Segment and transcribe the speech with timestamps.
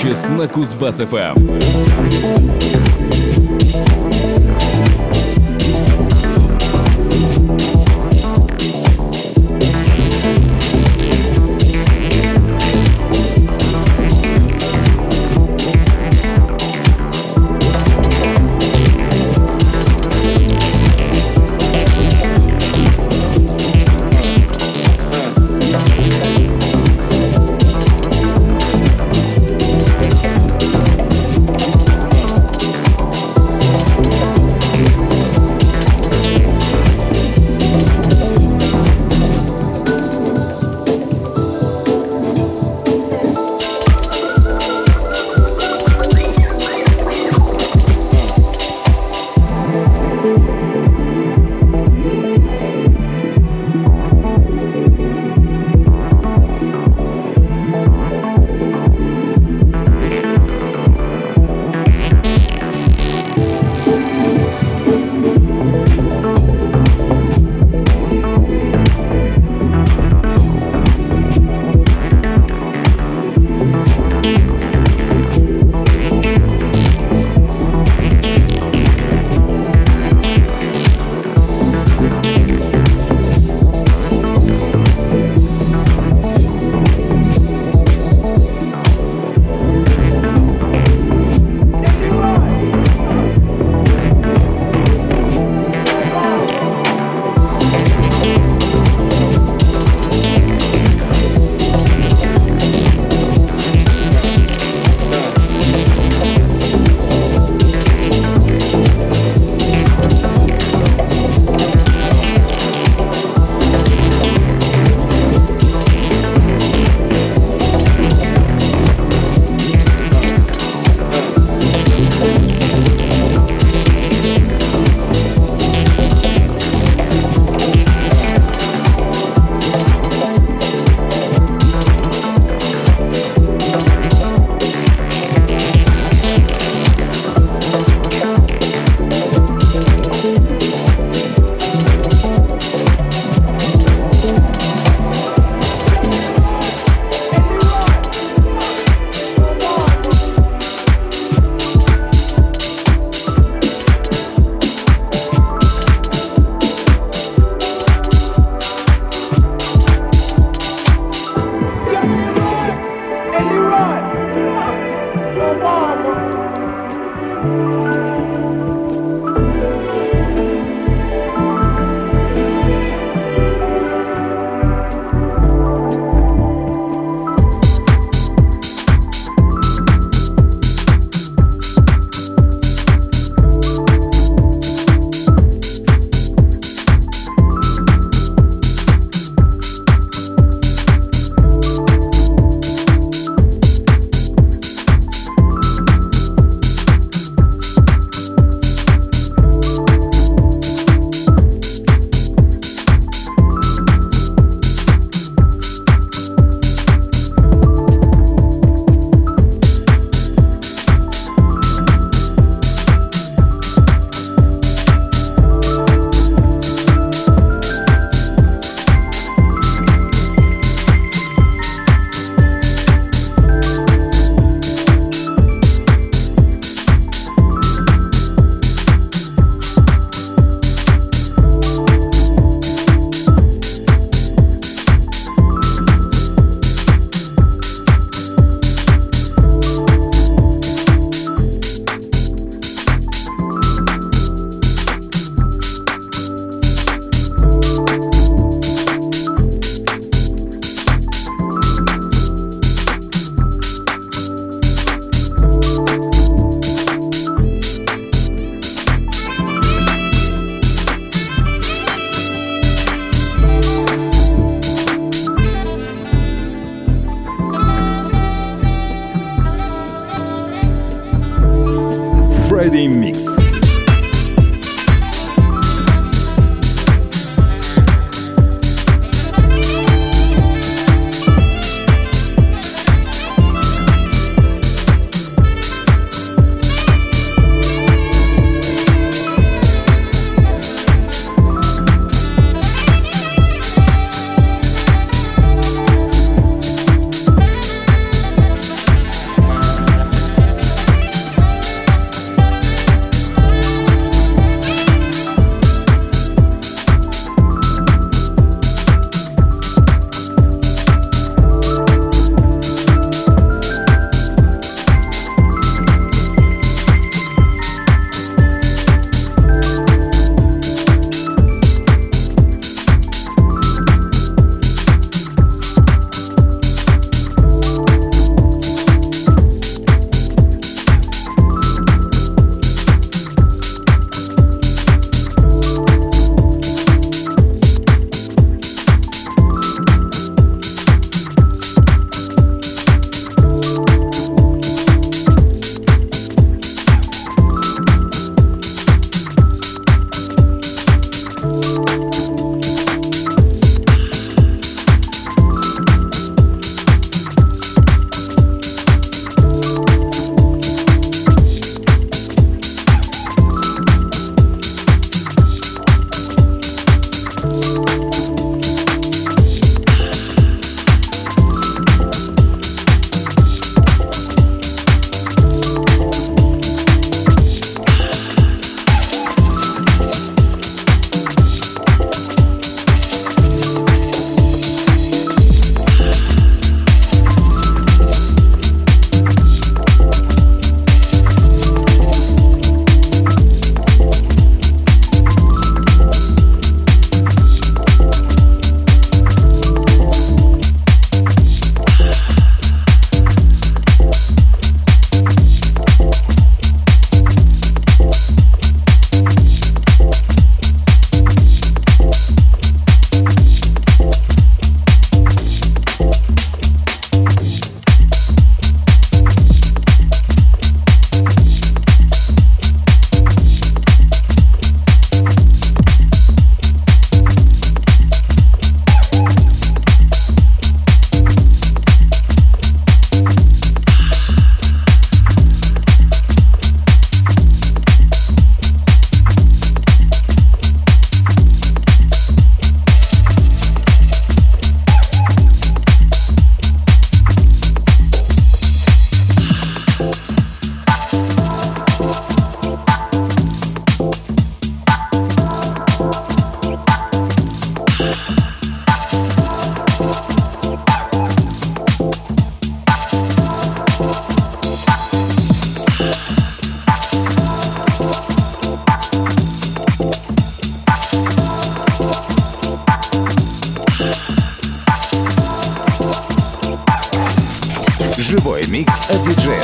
[0.00, 2.79] Санчес на Кузбасс-ФМ.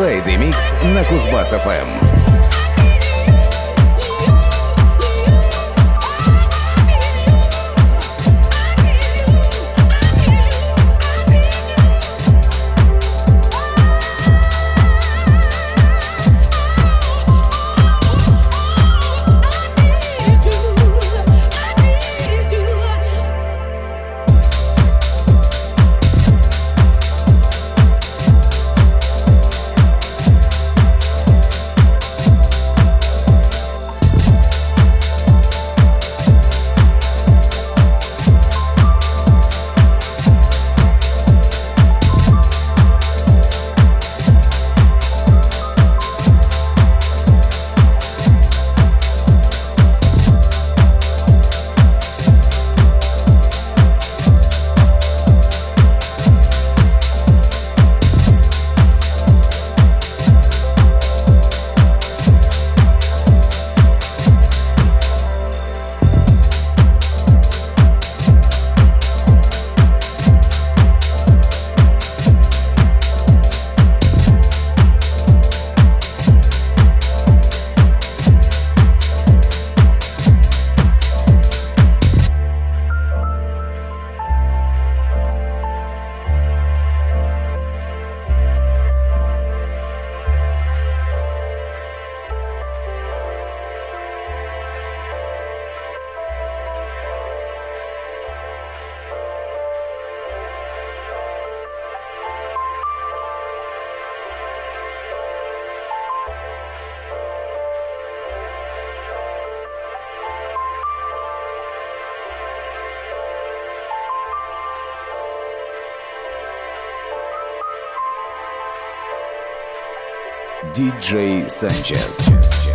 [0.00, 1.52] Friday Mix на Кузбасс
[120.72, 122.69] DJ Sanchez.